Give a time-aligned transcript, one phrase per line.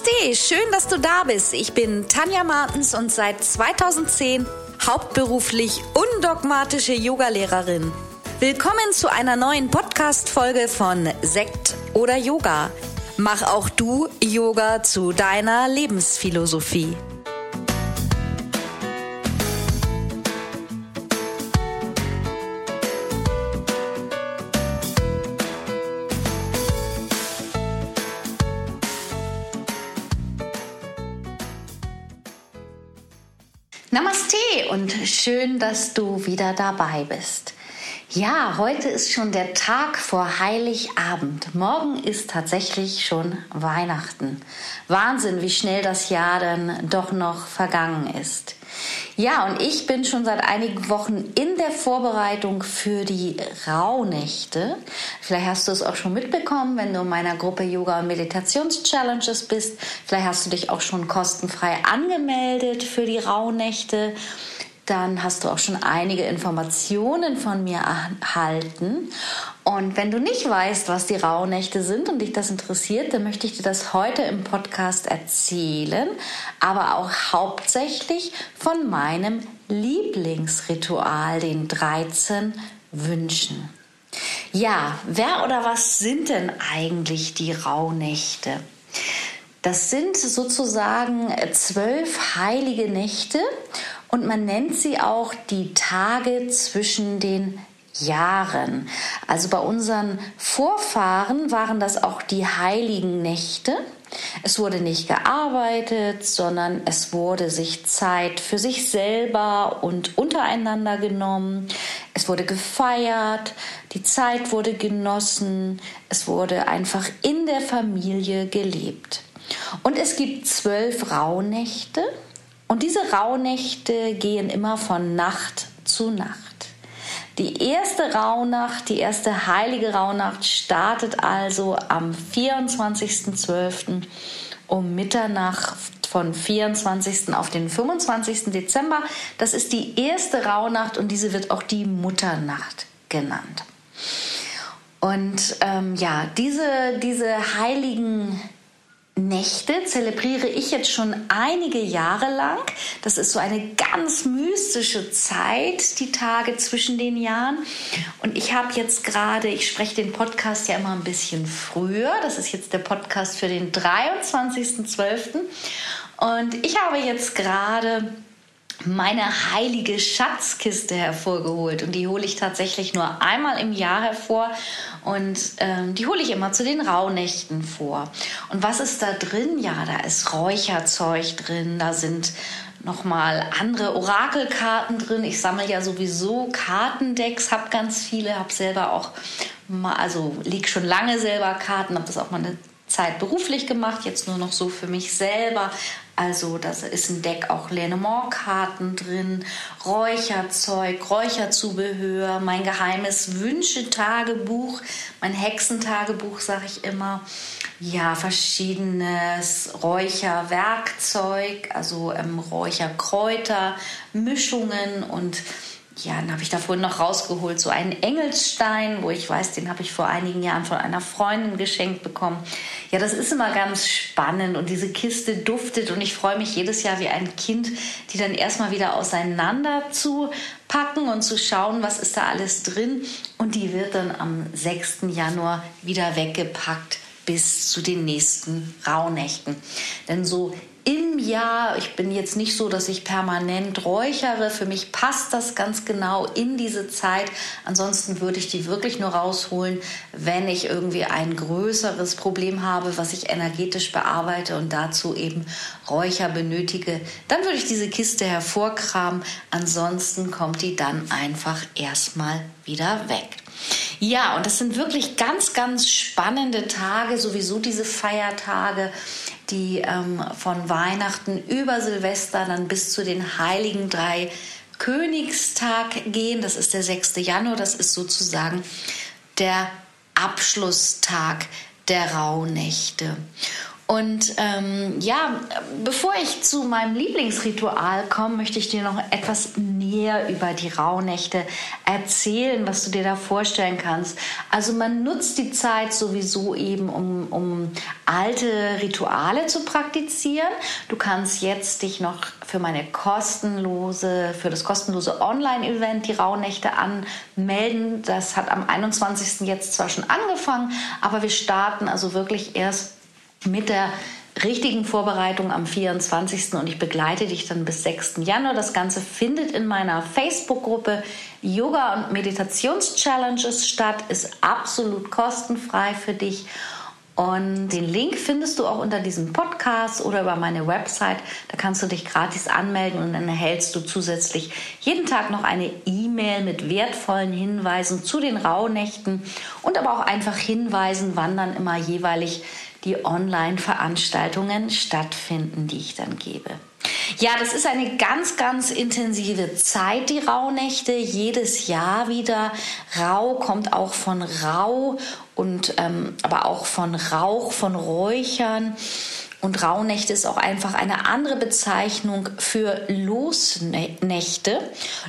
[0.00, 1.52] Namaste, schön, dass du da bist.
[1.52, 4.46] Ich bin Tanja Martens und seit 2010
[4.86, 7.92] hauptberuflich undogmatische Yogalehrerin.
[8.38, 12.70] Willkommen zu einer neuen Podcast-Folge von Sekt oder Yoga.
[13.16, 16.96] Mach auch du Yoga zu deiner Lebensphilosophie.
[34.70, 37.54] Und schön, dass du wieder dabei bist.
[38.10, 41.54] Ja, heute ist schon der Tag vor Heiligabend.
[41.54, 44.40] Morgen ist tatsächlich schon Weihnachten.
[44.88, 48.54] Wahnsinn, wie schnell das Jahr dann doch noch vergangen ist.
[49.16, 54.76] Ja, und ich bin schon seit einigen Wochen in der Vorbereitung für die Rauhnächte.
[55.20, 59.48] Vielleicht hast du es auch schon mitbekommen, wenn du in meiner Gruppe Yoga und Meditations-Challenges
[59.48, 59.78] bist.
[60.06, 64.14] Vielleicht hast du dich auch schon kostenfrei angemeldet für die Rauhnächte
[64.90, 69.08] dann hast du auch schon einige Informationen von mir erhalten.
[69.62, 73.46] Und wenn du nicht weißt, was die Rauhnächte sind und dich das interessiert, dann möchte
[73.46, 76.08] ich dir das heute im Podcast erzählen,
[76.58, 82.52] aber auch hauptsächlich von meinem Lieblingsritual, den 13
[82.90, 83.70] Wünschen.
[84.52, 88.58] Ja, wer oder was sind denn eigentlich die Rauhnächte?
[89.62, 93.38] Das sind sozusagen zwölf heilige Nächte
[94.10, 97.58] und man nennt sie auch die Tage zwischen den
[97.98, 98.88] Jahren.
[99.26, 103.76] Also bei unseren Vorfahren waren das auch die heiligen Nächte.
[104.42, 111.68] Es wurde nicht gearbeitet, sondern es wurde sich Zeit für sich selber und untereinander genommen.
[112.14, 113.54] Es wurde gefeiert,
[113.92, 119.22] die Zeit wurde genossen, es wurde einfach in der Familie gelebt.
[119.82, 122.02] Und es gibt zwölf Rauhnächte.
[122.70, 126.68] Und diese Rauhnächte gehen immer von Nacht zu Nacht.
[127.36, 134.02] Die erste Rauhnacht, die erste heilige Rauhnacht startet also am 24.12.
[134.68, 135.74] um Mitternacht
[136.08, 137.34] von 24.
[137.34, 138.52] auf den 25.
[138.52, 139.02] Dezember.
[139.36, 143.64] Das ist die erste Rauhnacht und diese wird auch die Mutternacht genannt.
[145.00, 148.40] Und ähm, ja, diese, diese heiligen
[149.28, 152.58] Nächte zelebriere ich jetzt schon einige Jahre lang.
[153.02, 157.58] Das ist so eine ganz mystische Zeit, die Tage zwischen den Jahren.
[158.22, 162.12] Und ich habe jetzt gerade, ich spreche den Podcast ja immer ein bisschen früher.
[162.22, 165.40] Das ist jetzt der Podcast für den 23.12.
[166.16, 168.12] Und ich habe jetzt gerade
[168.86, 174.50] meine heilige Schatzkiste hervorgeholt und die hole ich tatsächlich nur einmal im Jahr hervor
[175.04, 178.10] und ähm, die hole ich immer zu den Rauhnächten vor.
[178.50, 179.58] Und was ist da drin?
[179.58, 182.32] Ja, da ist Räucherzeug drin, da sind
[182.82, 185.24] nochmal andere Orakelkarten drin.
[185.24, 189.10] Ich sammle ja sowieso Kartendecks, habe ganz viele, habe selber auch
[189.68, 194.04] mal, also lieg schon lange selber Karten, habe das auch mal eine Zeit beruflich gemacht,
[194.04, 195.70] jetzt nur noch so für mich selber.
[196.20, 199.42] Also da ist ein Deck auch Lenormand-Karten drin,
[199.86, 204.82] Räucherzeug, Räucherzubehör, mein geheimes Wünschetagebuch,
[205.22, 207.22] mein Hexentagebuch, sage ich immer.
[207.80, 213.76] Ja, verschiedenes Räucherwerkzeug, also ähm, Räucherkräuter,
[214.12, 215.38] Mischungen und
[216.04, 219.68] ja, dann habe ich da vorhin noch rausgeholt, so einen Engelsstein, wo ich weiß, den
[219.68, 222.38] habe ich vor einigen Jahren von einer Freundin geschenkt bekommen.
[222.90, 226.82] Ja, das ist immer ganz spannend und diese Kiste duftet und ich freue mich jedes
[226.82, 227.70] Jahr wie ein Kind,
[228.12, 230.30] die dann erstmal wieder auseinander zu
[230.68, 233.02] packen und zu schauen, was ist da alles drin
[233.38, 234.98] und die wird dann am 6.
[235.12, 239.56] Januar wieder weggepackt bis zu den nächsten Rauhnächten.
[240.08, 240.54] Denn so
[240.84, 245.54] im Jahr, ich bin jetzt nicht so, dass ich permanent räuchere, für mich passt das
[245.54, 247.30] ganz genau in diese Zeit.
[247.64, 249.78] Ansonsten würde ich die wirklich nur rausholen,
[250.12, 255.44] wenn ich irgendwie ein größeres Problem habe, was ich energetisch bearbeite und dazu eben
[255.88, 257.00] Räucher benötige.
[257.28, 259.22] Dann würde ich diese Kiste hervorkramen.
[259.50, 263.39] Ansonsten kommt die dann einfach erstmal wieder weg.
[264.00, 268.90] Ja, und das sind wirklich ganz, ganz spannende Tage, sowieso diese Feiertage
[269.50, 274.30] die ähm, von Weihnachten über Silvester dann bis zu den heiligen drei
[274.78, 276.40] Königstag gehen.
[276.40, 277.16] Das ist der 6.
[277.16, 277.56] Januar.
[277.56, 278.62] Das ist sozusagen
[279.38, 279.70] der
[280.14, 281.46] Abschlusstag
[281.88, 283.16] der Rauhnächte.
[283.86, 285.40] Und ähm, ja,
[285.84, 289.56] bevor ich zu meinem Lieblingsritual komme, möchte ich dir noch etwas
[289.90, 291.44] mehr über die Rauhnächte
[291.84, 294.18] erzählen, was du dir da vorstellen kannst.
[294.50, 297.72] Also man nutzt die Zeit sowieso eben, um, um
[298.06, 300.48] alte Rituale zu praktizieren.
[300.88, 308.02] Du kannst jetzt dich noch für meine kostenlose, für das kostenlose Online-Event die Rauhnächte anmelden.
[308.02, 309.46] Das hat am 21.
[309.46, 312.94] jetzt zwar schon angefangen, aber wir starten also wirklich erst
[313.46, 313.88] mit der
[314.44, 316.54] richtigen Vorbereitung am 24.
[316.54, 318.20] und ich begleite dich dann bis 6.
[318.24, 318.54] Januar.
[318.54, 321.02] Das Ganze findet in meiner Facebook-Gruppe
[321.42, 326.46] Yoga und Meditations-Challenges statt, ist absolut kostenfrei für dich.
[327.16, 331.18] Und den Link findest du auch unter diesem Podcast oder über meine Website.
[331.48, 334.50] Da kannst du dich gratis anmelden und dann erhältst du zusätzlich
[334.80, 339.22] jeden Tag noch eine E-Mail mit wertvollen Hinweisen zu den Rauhnächten
[339.60, 342.42] und aber auch einfach Hinweisen, wann dann immer jeweilig
[342.84, 346.50] die Online-Veranstaltungen stattfinden, die ich dann gebe.
[347.18, 350.92] Ja, das ist eine ganz, ganz intensive Zeit, die Rauhnächte.
[350.92, 352.52] Jedes Jahr wieder.
[352.98, 354.98] Rau kommt auch von Rau
[355.34, 358.76] und ähm, aber auch von Rauch, von Räuchern.
[359.40, 364.58] Und Rauhnächte ist auch einfach eine andere Bezeichnung für Losnächte.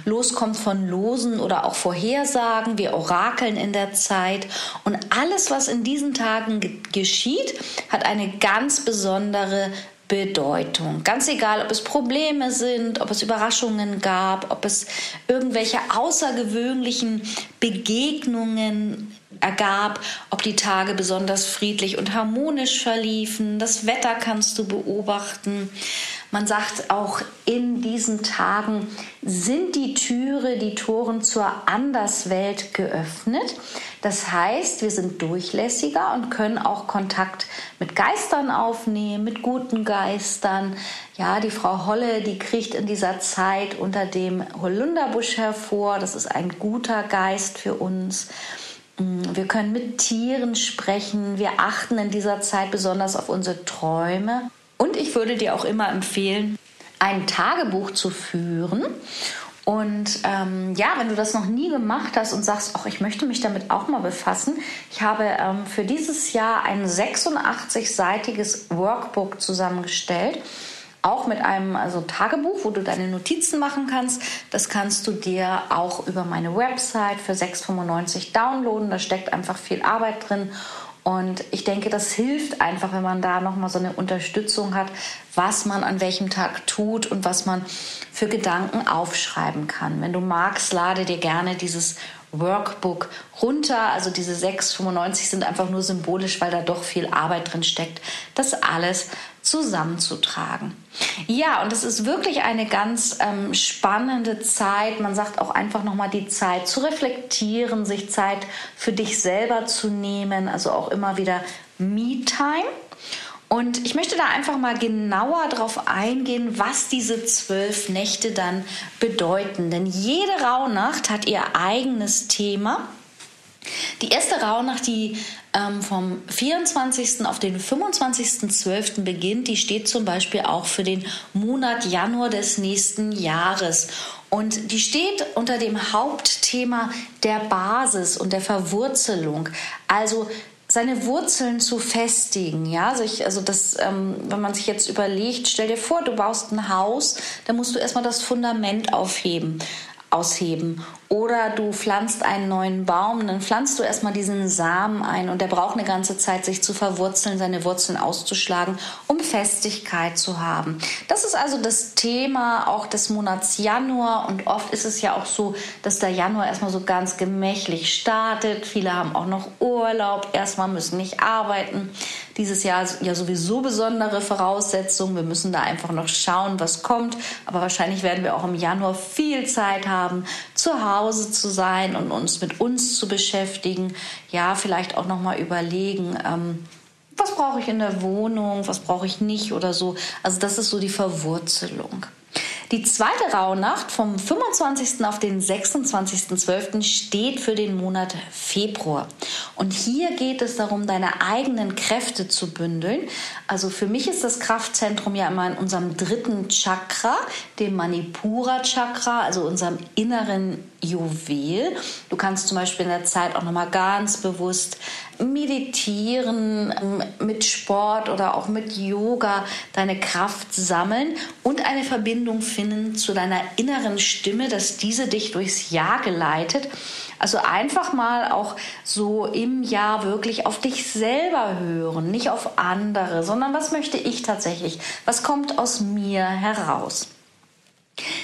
[0.06, 2.78] Los kommt von Losen oder auch Vorhersagen.
[2.78, 4.48] Wir orakeln in der Zeit.
[4.86, 7.56] Und alles, was in diesen Tagen geschieht,
[7.90, 9.70] hat eine ganz besondere
[10.08, 11.04] Bedeutung.
[11.04, 14.86] Ganz egal, ob es Probleme sind, ob es Überraschungen gab, ob es
[15.30, 17.22] irgendwelche außergewöhnlichen
[17.62, 19.11] Begegnungen
[19.42, 20.00] ergab,
[20.30, 23.60] ob die Tage besonders friedlich und harmonisch verliefen.
[23.60, 25.70] Das Wetter kannst du beobachten.
[26.34, 28.88] Man sagt auch, in diesen Tagen
[29.22, 33.56] sind die Türe, die Toren zur Anderswelt geöffnet.
[34.02, 37.48] Das heißt, wir sind durchlässiger und können auch Kontakt
[37.80, 40.78] mit Geistern aufnehmen, mit guten Geistern.
[41.18, 46.00] Ja, die Frau Holle, die kriegt in dieser Zeit unter dem Holunderbusch hervor.
[46.00, 48.30] Das ist ein guter Geist für uns.
[49.02, 51.38] Mm, wir können mit Tieren sprechen.
[51.38, 54.50] Wir achten in dieser Zeit besonders auf unsere Träume.
[54.78, 56.58] Und ich würde dir auch immer empfehlen,
[57.00, 58.86] ein Tagebuch zu führen.
[59.64, 63.28] Und ähm, ja, wenn du das noch nie gemacht hast und sagst, ach, ich möchte
[63.28, 64.56] mich damit auch mal befassen,
[64.92, 70.40] ich habe ähm, für dieses Jahr ein 86-seitiges Workbook zusammengestellt,
[71.02, 74.22] auch mit einem also Tagebuch, wo du deine Notizen machen kannst.
[74.52, 78.90] Das kannst du dir auch über meine Website für 6,95 downloaden.
[78.90, 80.52] Da steckt einfach viel Arbeit drin
[81.04, 84.88] und ich denke, das hilft einfach, wenn man da nochmal so eine Unterstützung hat,
[85.34, 87.66] was man an welchem Tag tut und was man
[88.12, 90.00] für Gedanken aufschreiben kann.
[90.02, 91.96] Wenn du magst, lade dir gerne dieses
[92.32, 93.10] Workbook
[93.42, 93.92] runter.
[93.92, 98.02] Also diese 6,95 sind einfach nur symbolisch, weil da doch viel Arbeit drin steckt,
[98.36, 99.10] das alles
[99.42, 100.76] zusammenzutragen.
[101.28, 105.00] Ja, und es ist wirklich eine ganz ähm, spannende Zeit.
[105.00, 108.40] Man sagt auch einfach nochmal die Zeit zu reflektieren, sich Zeit
[108.76, 111.42] für dich selber zu nehmen, also auch immer wieder
[111.80, 112.68] Me-Time.
[113.54, 118.64] Und ich möchte da einfach mal genauer drauf eingehen, was diese zwölf Nächte dann
[119.02, 119.70] bedeuten.
[119.70, 122.88] Denn jede Rauhnacht hat ihr eigenes Thema.
[124.02, 125.18] Die erste Rauhnacht, die
[125.52, 127.26] ähm, vom 24.
[127.26, 129.02] auf den 25.12.
[129.02, 133.90] beginnt, die steht zum Beispiel auch für den Monat Januar des nächsten Jahres.
[134.30, 136.90] Und die steht unter dem Hauptthema
[137.24, 139.50] der Basis und der Verwurzelung.
[139.90, 140.30] Also
[140.74, 142.66] seine Wurzeln zu festigen.
[142.66, 146.52] Ja, sich, also das, ähm, wenn man sich jetzt überlegt, stell dir vor, du baust
[146.52, 149.60] ein Haus, dann musst du erstmal das Fundament aufheben
[150.12, 150.86] ausheben.
[151.12, 155.48] Oder du pflanzt einen neuen Baum, dann pflanzt du erstmal diesen Samen ein und der
[155.48, 160.78] braucht eine ganze Zeit, sich zu verwurzeln, seine Wurzeln auszuschlagen, um Festigkeit zu haben.
[161.10, 165.26] Das ist also das Thema auch des Monats Januar und oft ist es ja auch
[165.26, 165.54] so,
[165.84, 168.66] dass der Januar erstmal so ganz gemächlich startet.
[168.66, 171.90] Viele haben auch noch Urlaub, erstmal müssen nicht arbeiten.
[172.38, 175.18] Dieses Jahr ja sowieso besondere Voraussetzungen.
[175.18, 177.18] Wir müssen da einfach noch schauen, was kommt.
[177.46, 180.26] Aber wahrscheinlich werden wir auch im Januar viel Zeit haben,
[180.56, 183.94] zu Hause zu sein und uns mit uns zu beschäftigen.
[184.32, 186.18] Ja, vielleicht auch noch mal überlegen.
[186.26, 186.66] Ähm,
[187.18, 189.96] was brauche ich in der Wohnung, was brauche ich nicht oder so.
[190.24, 192.06] Also das ist so die Verwurzelung.
[192.72, 195.04] Die zweite Rauhnacht vom 25.
[195.04, 196.82] auf den 26.12.
[196.84, 199.10] steht für den Monat Februar.
[199.58, 203.10] Und hier geht es darum, deine eigenen Kräfte zu bündeln.
[203.46, 207.18] Also für mich ist das Kraftzentrum ja immer in unserem dritten Chakra,
[207.60, 211.76] dem Manipura Chakra, also unserem inneren Juwel.
[212.10, 214.78] Du kannst zum Beispiel in der Zeit auch nochmal ganz bewusst
[215.20, 222.96] meditieren, ähm, mit Sport oder auch mit Yoga deine Kraft sammeln und eine Verbindung finden
[222.96, 226.68] zu deiner inneren Stimme, dass diese dich durchs Jahr geleitet.
[227.20, 233.22] Also einfach mal auch so im Jahr wirklich auf dich selber hören, nicht auf andere,
[233.24, 234.80] sondern was möchte ich tatsächlich?
[235.06, 237.08] Was kommt aus mir heraus?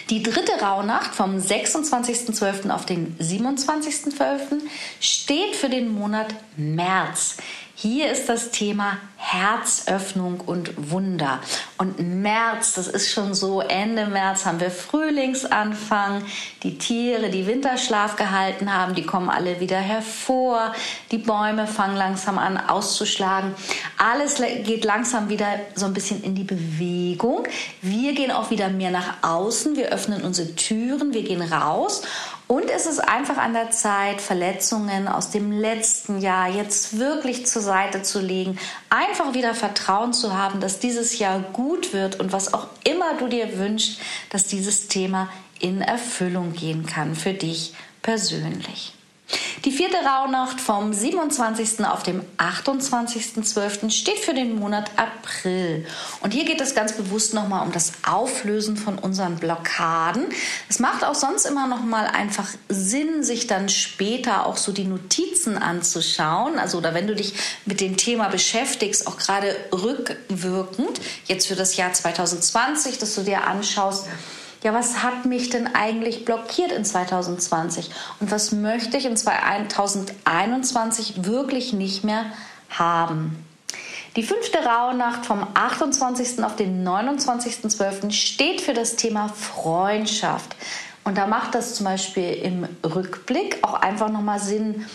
[0.10, 2.70] Die dritte Rauhnacht vom 26.12.
[2.70, 4.62] auf den 27.12.
[5.00, 7.38] steht für den Monat März.
[7.80, 11.40] Hier ist das Thema Herzöffnung und Wunder.
[11.78, 16.24] Und März, das ist schon so, Ende März haben wir Frühlingsanfang.
[16.64, 20.74] Die Tiere, die Winterschlaf gehalten haben, die kommen alle wieder hervor.
[21.12, 23.54] Die Bäume fangen langsam an auszuschlagen.
[24.00, 27.44] Alles geht langsam wieder so ein bisschen in die Bewegung.
[27.84, 29.76] Wir gehen auch wieder mehr nach außen.
[29.76, 32.02] Wir öffnen unsere Türen, wir gehen raus.
[32.48, 37.62] Und es ist einfach an der Zeit, Verletzungen aus dem letzten Jahr jetzt wirklich zur
[37.62, 38.58] Seite zu legen,
[38.90, 43.28] einfach wieder Vertrauen zu haben, dass dieses Jahr gut wird und was auch immer du
[43.28, 44.00] dir wünschst,
[44.30, 45.28] dass dieses Thema
[45.60, 48.97] in Erfüllung gehen kann für dich persönlich.
[49.66, 51.86] Die vierte Rauhnacht vom 27.
[51.86, 53.90] auf dem 28.12.
[53.90, 55.86] steht für den Monat April.
[56.22, 60.28] Und hier geht es ganz bewusst nochmal um das Auflösen von unseren Blockaden.
[60.70, 65.58] Es macht auch sonst immer nochmal einfach Sinn, sich dann später auch so die Notizen
[65.58, 66.60] anzuschauen.
[66.60, 67.34] Also, oder wenn du dich
[67.66, 73.46] mit dem Thema beschäftigst, auch gerade rückwirkend, jetzt für das Jahr 2020, dass du dir
[73.46, 74.06] anschaust,
[74.68, 81.24] ja, was hat mich denn eigentlich blockiert in 2020 und was möchte ich in 2021
[81.24, 82.26] wirklich nicht mehr
[82.70, 83.46] haben?
[84.18, 86.44] Die fünfte Rauhnacht vom 28.
[86.44, 88.12] auf den 29.12.
[88.12, 90.54] steht für das Thema Freundschaft.
[91.06, 94.86] Und da macht das zum Beispiel im Rückblick auch einfach nochmal Sinn,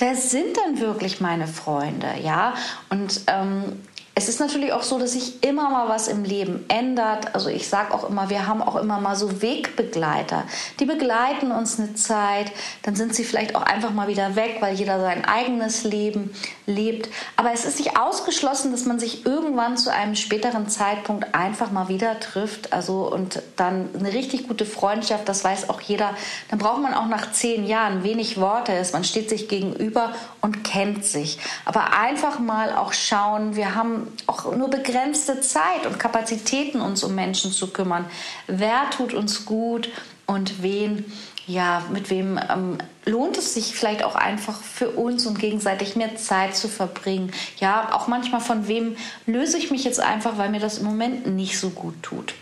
[0.00, 2.08] wer sind denn wirklich meine Freunde?
[2.20, 2.54] Ja,
[2.88, 3.80] und ähm,
[4.20, 7.34] es ist natürlich auch so, dass sich immer mal was im Leben ändert.
[7.34, 10.44] Also ich sage auch immer, wir haben auch immer mal so Wegbegleiter.
[10.78, 14.74] Die begleiten uns eine Zeit, dann sind sie vielleicht auch einfach mal wieder weg, weil
[14.74, 16.34] jeder sein eigenes Leben
[16.70, 17.08] lebt.
[17.36, 21.88] Aber es ist nicht ausgeschlossen, dass man sich irgendwann zu einem späteren Zeitpunkt einfach mal
[21.88, 22.72] wieder trifft.
[22.72, 26.14] Also und dann eine richtig gute Freundschaft, das weiß auch jeder.
[26.48, 28.72] Dann braucht man auch nach zehn Jahren wenig Worte.
[28.92, 31.38] Man steht sich gegenüber und kennt sich.
[31.64, 37.14] Aber einfach mal auch schauen, wir haben auch nur begrenzte Zeit und Kapazitäten, uns um
[37.14, 38.04] Menschen zu kümmern.
[38.46, 39.90] Wer tut uns gut
[40.26, 41.04] und wen,
[41.50, 46.16] ja, mit wem ähm, lohnt es sich vielleicht auch einfach für uns und gegenseitig mehr
[46.16, 47.32] Zeit zu verbringen.
[47.58, 51.26] Ja, auch manchmal von wem löse ich mich jetzt einfach, weil mir das im Moment
[51.26, 52.34] nicht so gut tut.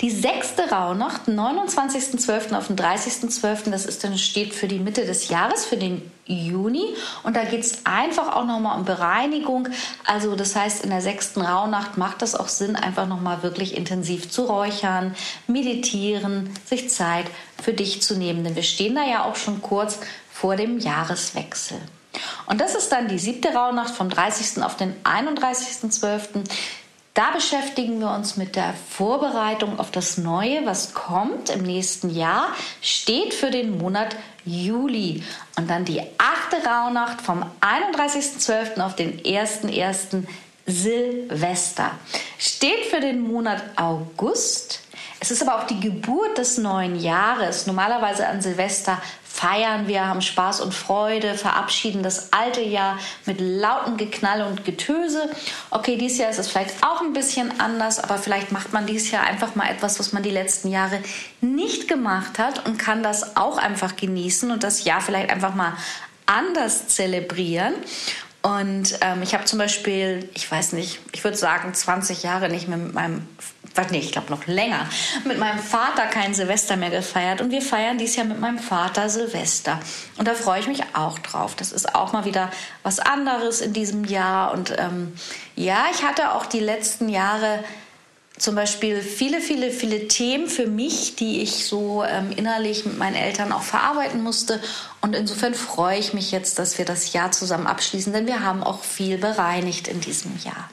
[0.00, 2.56] Die sechste Rauhnacht, 29.12.
[2.56, 6.94] auf den 30.12., das ist dann steht für die Mitte des Jahres, für den Juni.
[7.22, 9.68] Und da geht es einfach auch nochmal um Bereinigung.
[10.06, 14.30] Also das heißt, in der sechsten Rauhnacht macht das auch Sinn, einfach nochmal wirklich intensiv
[14.30, 15.14] zu räuchern,
[15.46, 17.26] meditieren, sich Zeit
[17.62, 18.44] für dich zu nehmen.
[18.44, 19.98] Denn wir stehen da ja auch schon kurz
[20.32, 21.78] vor dem Jahreswechsel.
[22.46, 24.62] Und das ist dann die siebte Rauhnacht vom 30.
[24.62, 26.44] auf den 31.12.
[27.14, 32.54] Da beschäftigen wir uns mit der Vorbereitung auf das Neue, was kommt im nächsten Jahr,
[32.80, 34.14] steht für den Monat
[34.44, 35.24] Juli.
[35.56, 38.80] Und dann die achte Rauhnacht vom 31.12.
[38.80, 40.24] auf den 1.1.
[40.66, 41.90] Silvester.
[42.38, 44.80] Steht für den Monat August.
[45.18, 47.66] Es ist aber auch die Geburt des neuen Jahres.
[47.66, 49.02] Normalerweise an Silvester
[49.40, 55.30] feiern wir, haben Spaß und Freude, verabschieden das alte Jahr mit lautem Geknall und Getöse.
[55.70, 59.10] Okay, dieses Jahr ist es vielleicht auch ein bisschen anders, aber vielleicht macht man dieses
[59.10, 61.00] Jahr einfach mal etwas, was man die letzten Jahre
[61.40, 65.72] nicht gemacht hat und kann das auch einfach genießen und das Jahr vielleicht einfach mal
[66.26, 67.72] anders zelebrieren.
[68.42, 72.68] Und ähm, ich habe zum Beispiel, ich weiß nicht, ich würde sagen 20 Jahre nicht
[72.68, 73.26] mehr mit meinem
[73.90, 74.88] nee, ich glaube noch länger,
[75.24, 79.08] mit meinem Vater kein Silvester mehr gefeiert und wir feiern dieses Jahr mit meinem Vater
[79.08, 79.80] Silvester.
[80.18, 81.54] Und da freue ich mich auch drauf.
[81.54, 82.50] Das ist auch mal wieder
[82.82, 84.52] was anderes in diesem Jahr.
[84.52, 85.14] Und ähm,
[85.56, 87.64] ja, ich hatte auch die letzten Jahre
[88.40, 93.16] zum Beispiel viele, viele, viele Themen für mich, die ich so ähm, innerlich mit meinen
[93.16, 94.60] Eltern auch verarbeiten musste.
[95.02, 98.62] Und insofern freue ich mich jetzt, dass wir das Jahr zusammen abschließen, denn wir haben
[98.62, 100.70] auch viel bereinigt in diesem Jahr.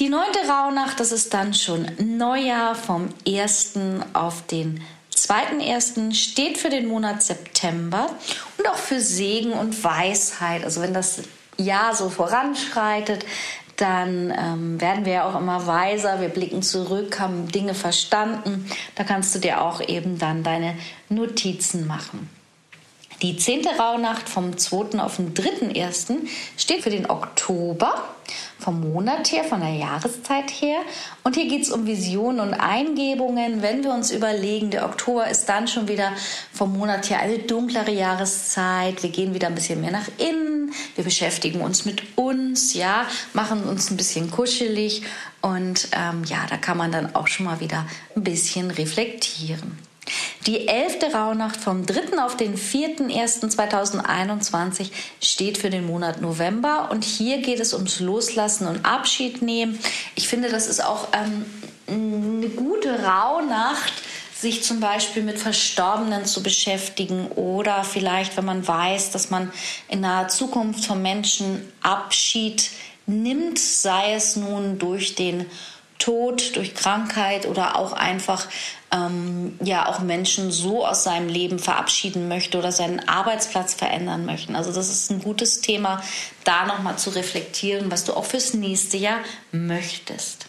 [0.00, 3.74] Die neunte Rauhnacht, das ist dann schon Neujahr vom 1.
[4.12, 4.82] auf den
[5.14, 6.12] 2.1.
[6.14, 8.10] steht für den Monat September
[8.58, 10.64] und auch für Segen und Weisheit.
[10.64, 11.22] Also wenn das
[11.58, 13.24] Jahr so voranschreitet,
[13.76, 18.68] dann ähm, werden wir ja auch immer weiser, wir blicken zurück, haben Dinge verstanden.
[18.96, 20.76] Da kannst du dir auch eben dann deine
[21.08, 22.28] Notizen machen.
[23.22, 24.98] Die zehnte Rauhnacht vom 2.
[24.98, 26.16] auf den 3.1.
[26.56, 28.04] steht für den Oktober,
[28.64, 30.78] vom Monat her, von der Jahreszeit her.
[31.22, 33.60] Und hier geht es um Visionen und Eingebungen.
[33.60, 36.12] Wenn wir uns überlegen, der Oktober ist dann schon wieder
[36.52, 39.02] vom Monat her eine dunklere Jahreszeit.
[39.02, 40.72] Wir gehen wieder ein bisschen mehr nach innen.
[40.94, 45.02] Wir beschäftigen uns mit uns, ja, machen uns ein bisschen kuschelig.
[45.42, 47.84] Und ähm, ja, da kann man dann auch schon mal wieder
[48.16, 49.78] ein bisschen reflektieren.
[50.46, 52.22] Die elfte Rauhnacht vom 3.
[52.22, 58.84] auf den 4.1.2021 steht für den Monat November und hier geht es ums Loslassen und
[58.84, 59.78] Abschied nehmen.
[60.14, 61.46] Ich finde, das ist auch ähm,
[61.86, 63.94] eine gute Rauhnacht,
[64.36, 69.50] sich zum Beispiel mit Verstorbenen zu beschäftigen oder vielleicht, wenn man weiß, dass man
[69.88, 72.68] in naher Zukunft von Menschen Abschied
[73.06, 75.46] nimmt, sei es nun durch den
[76.04, 78.46] Tod, durch Krankheit oder auch einfach
[78.92, 84.54] ähm, ja auch Menschen so aus seinem Leben verabschieden möchte oder seinen Arbeitsplatz verändern möchten.
[84.54, 86.02] Also das ist ein gutes Thema,
[86.44, 89.20] da nochmal zu reflektieren, was du auch fürs nächste Jahr
[89.50, 90.46] möchtest.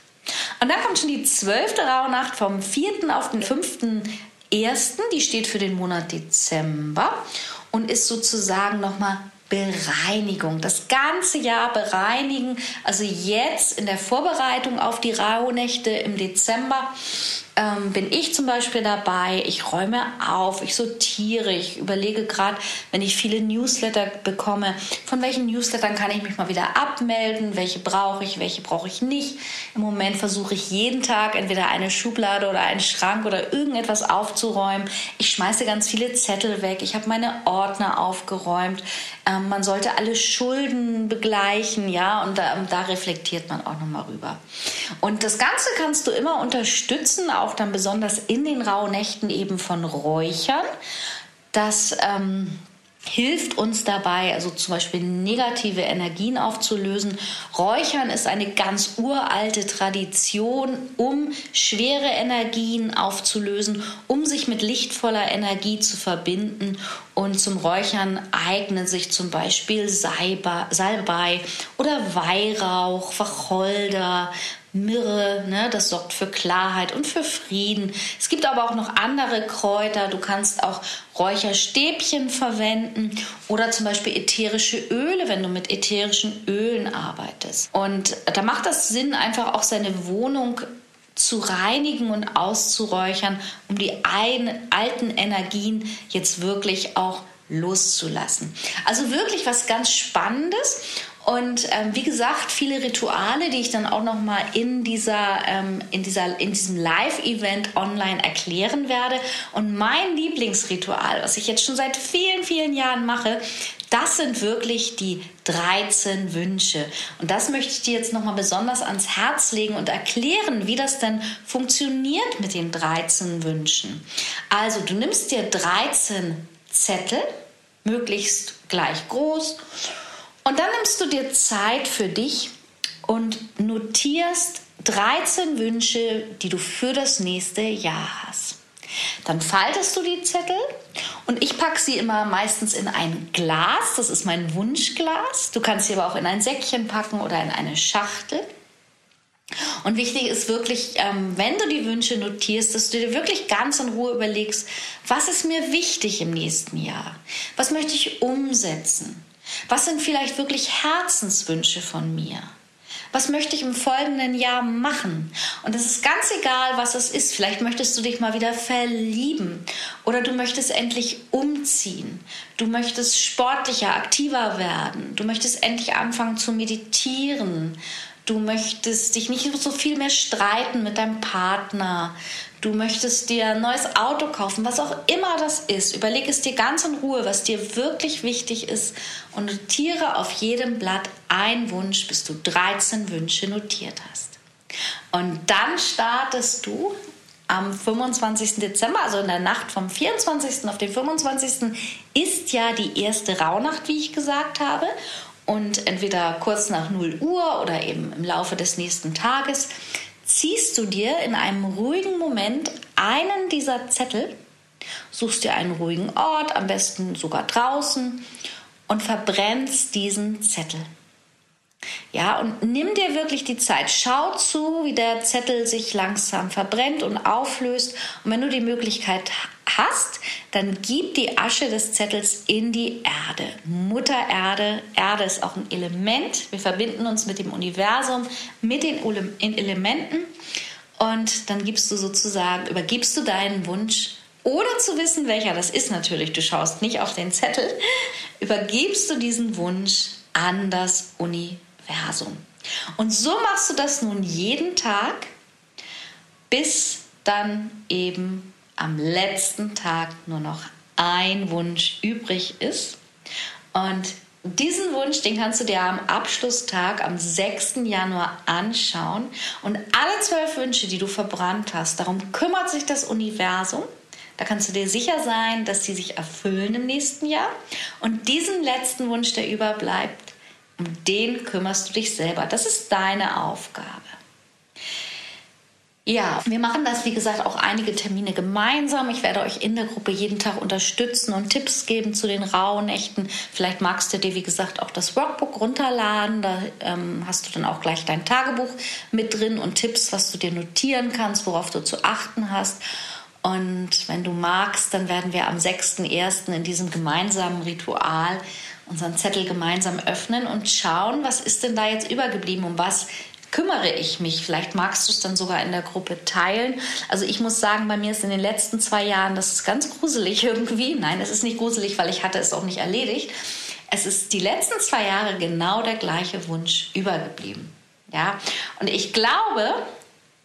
[0.59, 3.15] Und dann kommt schon die zwölfte Rauhnacht vom 4.
[3.17, 3.77] auf den 5.
[4.51, 7.13] Ersten, die steht für den Monat Dezember
[7.71, 9.19] und ist sozusagen nochmal
[9.55, 10.62] Bereinigung.
[10.62, 12.57] Das ganze Jahr bereinigen.
[12.83, 16.93] Also jetzt in der Vorbereitung auf die Rauhnächte im Dezember
[17.57, 22.57] ähm, bin ich zum Beispiel dabei, ich räume auf, ich sortiere, ich überlege gerade,
[22.91, 27.79] wenn ich viele Newsletter bekomme, von welchen Newslettern kann ich mich mal wieder abmelden, welche
[27.79, 29.38] brauche ich, welche brauche ich nicht.
[29.74, 34.89] Im Moment versuche ich jeden Tag entweder eine Schublade oder einen Schrank oder irgendetwas aufzuräumen.
[35.17, 38.83] Ich schmeiße ganz viele Zettel weg, ich habe meine Ordner aufgeräumt.
[39.25, 44.38] Ähm, man sollte alle Schulden begleichen, ja, und da, da reflektiert man auch nochmal rüber.
[45.01, 49.85] Und das Ganze kannst du immer unterstützen, auch dann besonders in den Rauhnächten eben von
[49.85, 50.65] Räuchern.
[51.51, 52.59] Das ähm,
[53.07, 57.17] hilft uns dabei, also zum Beispiel negative Energien aufzulösen.
[57.57, 65.79] Räuchern ist eine ganz uralte Tradition, um schwere Energien aufzulösen, um sich mit lichtvoller Energie
[65.79, 66.77] zu verbinden.
[67.13, 71.39] Und zum Räuchern eignen sich zum Beispiel Salbei
[71.77, 74.31] oder Weihrauch, Wacholder,
[74.75, 77.94] Myrrhe, ne, das sorgt für Klarheit und für Frieden.
[78.20, 80.09] Es gibt aber auch noch andere Kräuter.
[80.09, 80.81] Du kannst auch
[81.18, 83.11] Räucherstäbchen verwenden
[83.48, 87.70] oder zum Beispiel ätherische Öle, wenn du mit ätherischen Ölen arbeitest.
[87.72, 90.59] Und da macht das Sinn, einfach auch seine Wohnung
[91.16, 98.53] zu reinigen und auszuräuchern, um die alten Energien jetzt wirklich auch loszulassen.
[98.85, 100.81] Also wirklich was ganz Spannendes.
[101.25, 105.79] Und ähm, wie gesagt, viele Rituale, die ich dann auch noch mal in dieser, ähm,
[105.90, 109.20] in dieser, in diesem Live-Event online erklären werde.
[109.51, 113.42] Und mein Lieblingsritual, was ich jetzt schon seit vielen, vielen Jahren mache,
[113.90, 116.85] das sind wirklich die 13 Wünsche.
[117.20, 120.75] Und das möchte ich dir jetzt noch mal besonders ans Herz legen und erklären, wie
[120.75, 124.05] das denn funktioniert mit den 13 Wünschen.
[124.50, 127.20] Also, du nimmst dir 13 Zettel,
[127.83, 129.57] möglichst gleich groß
[130.48, 132.51] und dann nimmst du dir Zeit für dich
[133.08, 138.60] und notierst 13 Wünsche, die du für das nächste Jahr hast.
[139.25, 140.55] Dann faltest du die Zettel
[141.25, 143.96] und ich packe sie immer meistens in ein Glas.
[143.98, 145.51] Das ist mein Wunschglas.
[145.51, 148.40] Du kannst sie aber auch in ein Säckchen packen oder in eine Schachtel.
[149.84, 153.79] Und wichtig ist wirklich, ähm, wenn du die Wünsche notierst, dass du dir wirklich ganz
[153.79, 154.68] in Ruhe überlegst,
[155.08, 157.16] was ist mir wichtig im nächsten Jahr?
[157.55, 159.25] Was möchte ich umsetzen?
[159.70, 162.42] Was sind vielleicht wirklich Herzenswünsche von mir?
[163.12, 165.31] Was möchte ich im folgenden Jahr machen?
[165.64, 167.34] Und es ist ganz egal, was es ist.
[167.34, 169.66] Vielleicht möchtest du dich mal wieder verlieben
[170.03, 172.20] oder du möchtest endlich umziehen.
[172.58, 175.16] Du möchtest sportlicher, aktiver werden.
[175.16, 177.77] Du möchtest endlich anfangen zu meditieren.
[178.25, 182.16] Du möchtest dich nicht so viel mehr streiten mit deinem Partner.
[182.65, 185.95] Du möchtest dir ein neues Auto kaufen, was auch immer das ist.
[185.95, 188.95] Überleg es dir ganz in Ruhe, was dir wirklich wichtig ist
[189.33, 194.39] und notiere auf jedem Blatt einen Wunsch, bis du 13 Wünsche notiert hast.
[195.11, 196.95] Und dann startest du
[197.47, 198.55] am 25.
[198.55, 200.67] Dezember, also in der Nacht vom 24.
[200.67, 201.71] auf den 25.
[202.15, 204.87] ist ja die erste Rauhnacht, wie ich gesagt habe
[205.45, 209.69] und entweder kurz nach 0 Uhr oder eben im Laufe des nächsten Tages
[210.25, 214.35] ziehst du dir in einem ruhigen Moment einen dieser Zettel,
[215.11, 218.25] suchst dir einen ruhigen Ort, am besten sogar draußen,
[218.88, 220.79] und verbrennst diesen Zettel.
[222.11, 223.92] Ja, und nimm dir wirklich die Zeit.
[223.92, 227.96] Schau zu, wie der Zettel sich langsam verbrennt und auflöst.
[228.24, 229.31] Und wenn du die Möglichkeit
[229.65, 230.19] hast,
[230.51, 233.51] dann gib die Asche des Zettels in die Erde.
[233.65, 234.81] Mutter Erde.
[234.95, 236.51] Erde ist auch ein Element.
[236.51, 238.27] Wir verbinden uns mit dem Universum,
[238.61, 238.99] mit den
[239.39, 240.17] Elementen.
[240.97, 245.89] Und dann gibst du sozusagen, übergibst du deinen Wunsch ohne zu wissen, welcher das ist
[245.89, 247.67] natürlich, du schaust nicht auf den Zettel,
[248.39, 252.37] übergibst du diesen Wunsch an das Universum.
[252.97, 255.27] Und so machst du das nun jeden Tag,
[256.49, 260.61] bis dann eben am letzten Tag nur noch
[260.96, 262.98] ein Wunsch übrig ist.
[263.74, 267.77] Und diesen Wunsch, den kannst du dir am Abschlusstag am 6.
[267.83, 269.27] Januar anschauen.
[269.64, 273.83] Und alle zwölf Wünsche, die du verbrannt hast, darum kümmert sich das Universum.
[274.38, 277.50] Da kannst du dir sicher sein, dass sie sich erfüllen im nächsten Jahr.
[278.01, 280.33] Und diesen letzten Wunsch, der überbleibt,
[280.77, 282.46] um den kümmerst du dich selber.
[282.46, 284.14] Das ist deine Aufgabe.
[286.07, 289.09] Ja, wir machen das, wie gesagt, auch einige Termine gemeinsam.
[289.09, 293.27] Ich werde euch in der Gruppe jeden Tag unterstützen und Tipps geben zu den Rauhnächten.
[293.51, 296.44] Vielleicht magst du dir, wie gesagt, auch das Workbook runterladen.
[296.44, 298.70] Da ähm, hast du dann auch gleich dein Tagebuch
[299.11, 302.83] mit drin und Tipps, was du dir notieren kannst, worauf du zu achten hast.
[303.41, 306.53] Und wenn du magst, dann werden wir am 6.1.
[306.53, 308.39] in diesem gemeinsamen Ritual
[308.87, 313.07] unseren Zettel gemeinsam öffnen und schauen, was ist denn da jetzt übergeblieben, um was
[313.55, 314.46] kümmere ich mich.
[314.46, 316.81] Vielleicht magst du es dann sogar in der Gruppe teilen.
[317.07, 319.98] Also ich muss sagen, bei mir ist in den letzten zwei Jahren, das ist ganz
[319.98, 320.96] gruselig irgendwie.
[320.96, 323.31] Nein, es ist nicht gruselig, weil ich hatte es auch nicht erledigt.
[323.89, 327.72] Es ist die letzten zwei Jahre genau der gleiche Wunsch übergeblieben.
[328.11, 328.39] Ja,
[328.81, 329.74] und ich glaube,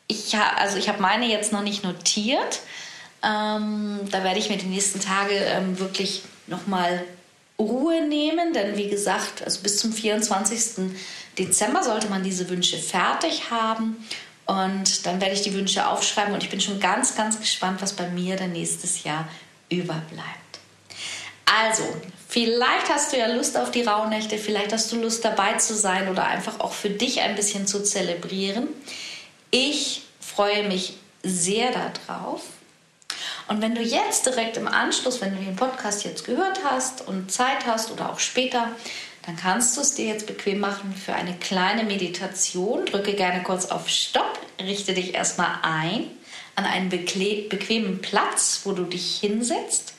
[0.06, 2.60] ich habe also ich habe meine jetzt noch nicht notiert,
[3.24, 7.04] ähm, da werde ich mir die nächsten Tage ähm, wirklich nochmal
[7.58, 10.92] Ruhe nehmen, denn wie gesagt, also bis zum 24.
[11.38, 13.96] Dezember sollte man diese Wünsche fertig haben.
[14.46, 17.92] Und dann werde ich die Wünsche aufschreiben und ich bin schon ganz, ganz gespannt, was
[17.92, 19.28] bei mir dann nächstes Jahr
[19.68, 20.58] überbleibt.
[21.46, 21.84] Also,
[22.28, 26.08] vielleicht hast du ja Lust auf die Rauhnächte, vielleicht hast du Lust dabei zu sein
[26.08, 28.68] oder einfach auch für dich ein bisschen zu zelebrieren.
[29.52, 32.42] Ich freue mich sehr darauf.
[33.48, 37.32] Und wenn du jetzt direkt im Anschluss, wenn du den Podcast jetzt gehört hast und
[37.32, 38.68] Zeit hast oder auch später,
[39.26, 42.86] dann kannst du es dir jetzt bequem machen für eine kleine Meditation.
[42.86, 46.06] Drücke gerne kurz auf Stopp, richte dich erstmal ein
[46.56, 49.94] an einen bequemen Platz, wo du dich hinsetzt.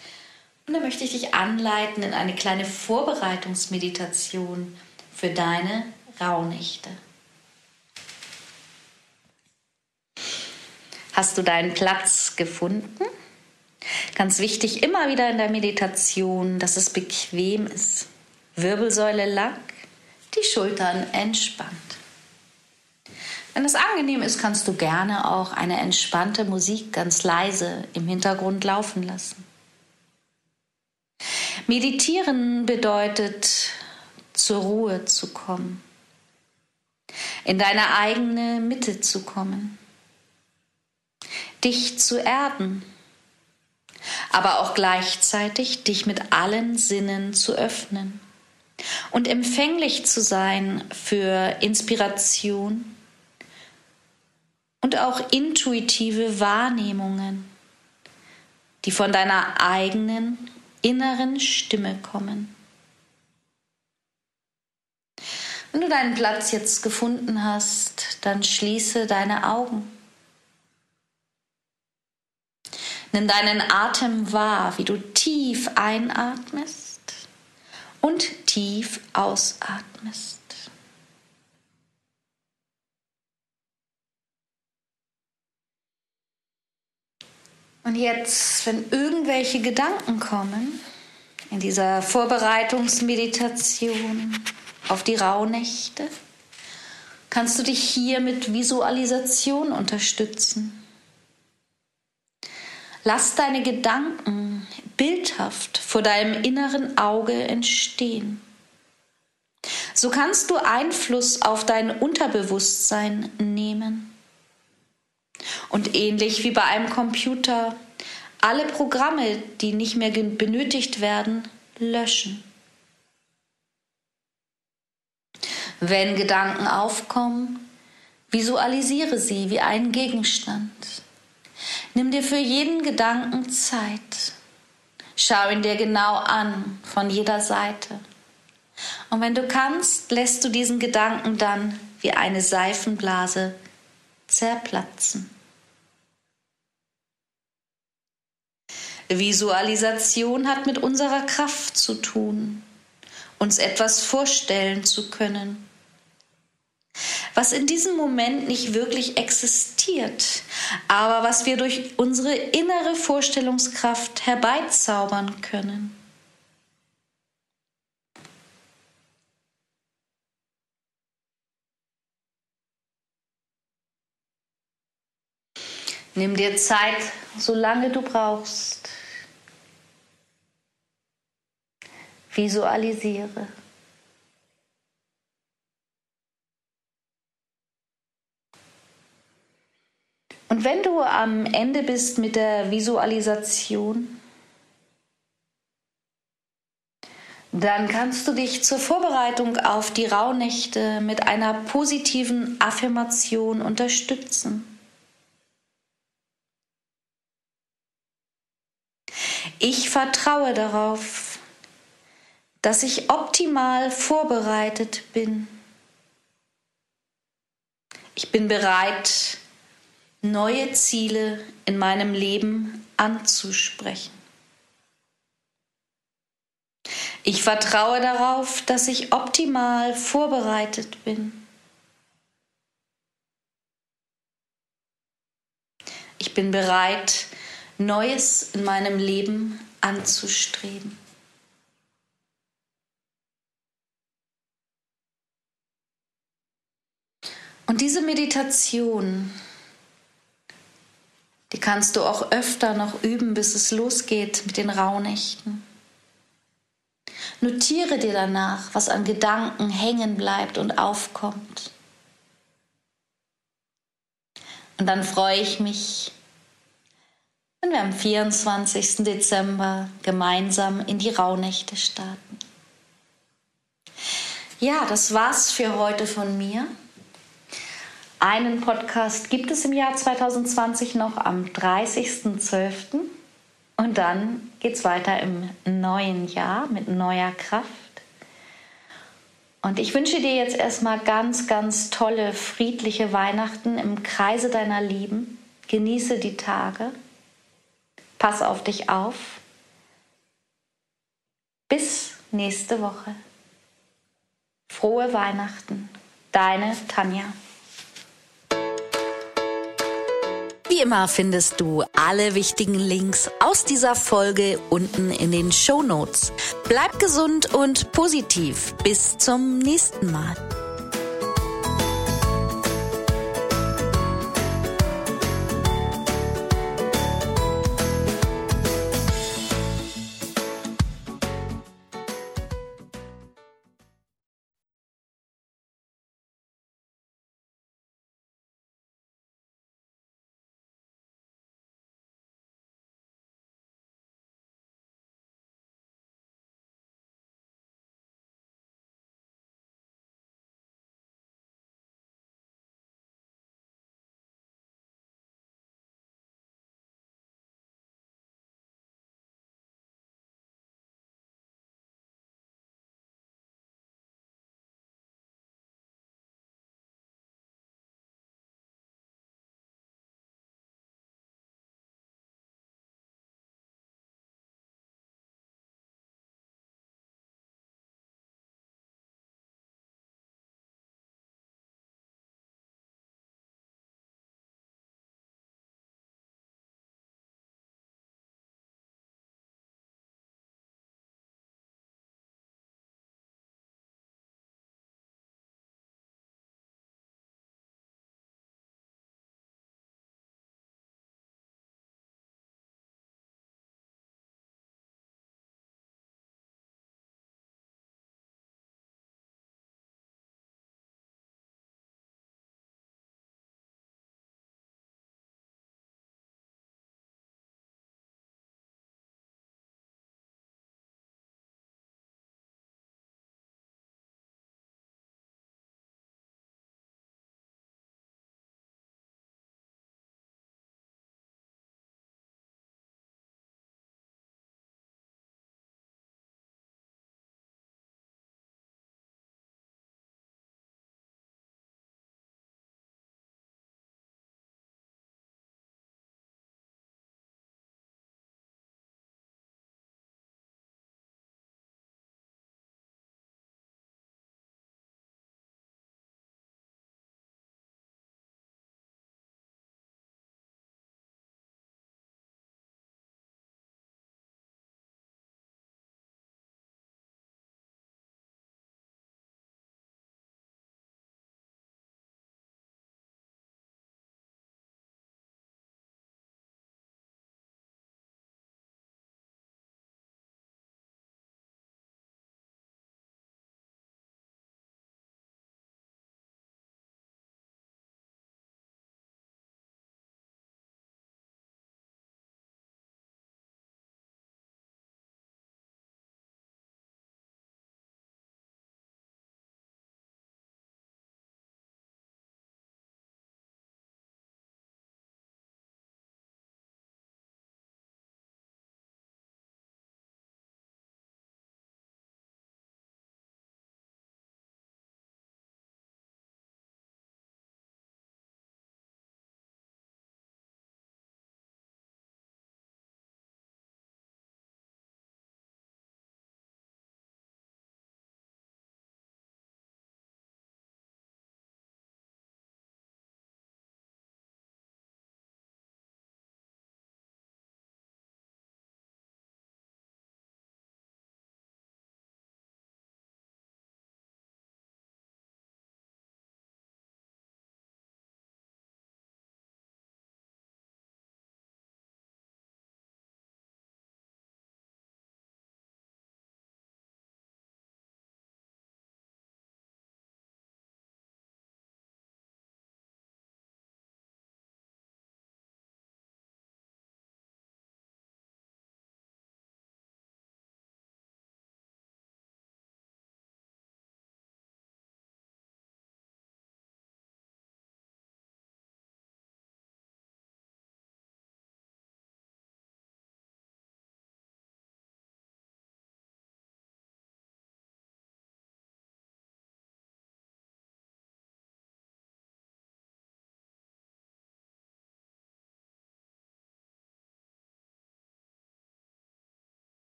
[0.67, 4.77] Und dann möchte ich dich anleiten in eine kleine Vorbereitungsmeditation
[5.15, 5.85] für deine
[6.19, 6.89] Rauhnächte.
[11.13, 13.03] Hast du deinen Platz gefunden?
[14.15, 18.07] Ganz wichtig, immer wieder in der Meditation, dass es bequem ist.
[18.61, 19.57] Wirbelsäule lang,
[20.35, 21.71] die Schultern entspannt.
[23.53, 28.63] Wenn es angenehm ist, kannst du gerne auch eine entspannte Musik ganz leise im Hintergrund
[28.63, 29.43] laufen lassen.
[31.67, 33.71] Meditieren bedeutet,
[34.33, 35.83] zur Ruhe zu kommen,
[37.43, 39.77] in deine eigene Mitte zu kommen,
[41.63, 42.83] dich zu erden
[44.31, 48.19] aber auch gleichzeitig dich mit allen Sinnen zu öffnen
[49.11, 52.95] und empfänglich zu sein für Inspiration
[54.81, 57.49] und auch intuitive Wahrnehmungen,
[58.85, 60.49] die von deiner eigenen
[60.81, 62.55] inneren Stimme kommen.
[65.71, 69.89] Wenn du deinen Platz jetzt gefunden hast, dann schließe deine Augen.
[73.13, 76.90] Nimm deinen Atem wahr, wie du tief einatmest
[78.01, 80.41] und tief ausatmest.
[87.83, 90.79] Und jetzt, wenn irgendwelche Gedanken kommen,
[91.49, 94.39] in dieser Vorbereitungsmeditation
[94.87, 96.07] auf die Rauhnächte,
[97.29, 100.80] kannst du dich hier mit Visualisation unterstützen.
[103.03, 108.41] Lass deine Gedanken bildhaft vor deinem inneren Auge entstehen.
[109.93, 114.13] So kannst du Einfluss auf dein Unterbewusstsein nehmen.
[115.69, 117.75] Und ähnlich wie bei einem Computer
[118.39, 122.43] alle Programme, die nicht mehr benötigt werden, löschen.
[125.79, 127.67] Wenn Gedanken aufkommen,
[128.29, 130.71] visualisiere sie wie einen Gegenstand.
[131.93, 134.33] Nimm dir für jeden Gedanken Zeit.
[135.15, 137.99] Schau ihn dir genau an, von jeder Seite.
[139.09, 143.53] Und wenn du kannst, lässt du diesen Gedanken dann wie eine Seifenblase
[144.27, 145.29] zerplatzen.
[149.09, 152.63] Visualisation hat mit unserer Kraft zu tun,
[153.39, 155.67] uns etwas vorstellen zu können,
[157.33, 160.43] was in diesem Moment nicht wirklich existiert,
[160.87, 165.95] aber was wir durch unsere innere Vorstellungskraft herbeizaubern können.
[176.13, 176.97] Nimm dir Zeit,
[177.37, 178.89] solange du brauchst.
[182.33, 183.47] Visualisiere.
[190.51, 194.19] Und wenn du am Ende bist mit der Visualisation,
[197.53, 204.77] dann kannst du dich zur Vorbereitung auf die Rauhnächte mit einer positiven Affirmation unterstützen.
[209.57, 211.39] Ich vertraue darauf,
[212.61, 215.47] dass ich optimal vorbereitet bin.
[218.15, 219.37] Ich bin bereit,
[220.21, 224.11] neue Ziele in meinem Leben anzusprechen.
[227.23, 231.45] Ich vertraue darauf, dass ich optimal vorbereitet bin.
[236.17, 237.27] Ich bin bereit,
[237.77, 240.97] Neues in meinem Leben anzustreben.
[247.65, 249.31] Und diese Meditation
[251.51, 255.63] die kannst du auch öfter noch üben, bis es losgeht mit den Rauhnächten.
[257.41, 261.71] Notiere dir danach, was an Gedanken hängen bleibt und aufkommt.
[264.77, 266.11] Und dann freue ich mich,
[267.61, 268.97] wenn wir am 24.
[268.97, 272.39] Dezember gemeinsam in die Rauhnächte starten.
[274.59, 276.67] Ja, das war's für heute von mir.
[278.23, 282.99] Einen Podcast gibt es im Jahr 2020 noch am 30.12.
[283.77, 287.65] Und dann geht es weiter im neuen Jahr mit neuer Kraft.
[289.63, 295.39] Und ich wünsche dir jetzt erstmal ganz, ganz tolle, friedliche Weihnachten im Kreise deiner Lieben.
[295.67, 296.91] Genieße die Tage.
[298.19, 299.15] Pass auf dich auf.
[301.69, 303.15] Bis nächste Woche.
[304.71, 305.89] Frohe Weihnachten.
[306.31, 307.23] Deine Tanja.
[310.71, 316.31] Wie immer findest du alle wichtigen Links aus dieser Folge unten in den Show Notes.
[316.63, 318.73] Bleib gesund und positiv.
[318.81, 320.33] Bis zum nächsten Mal.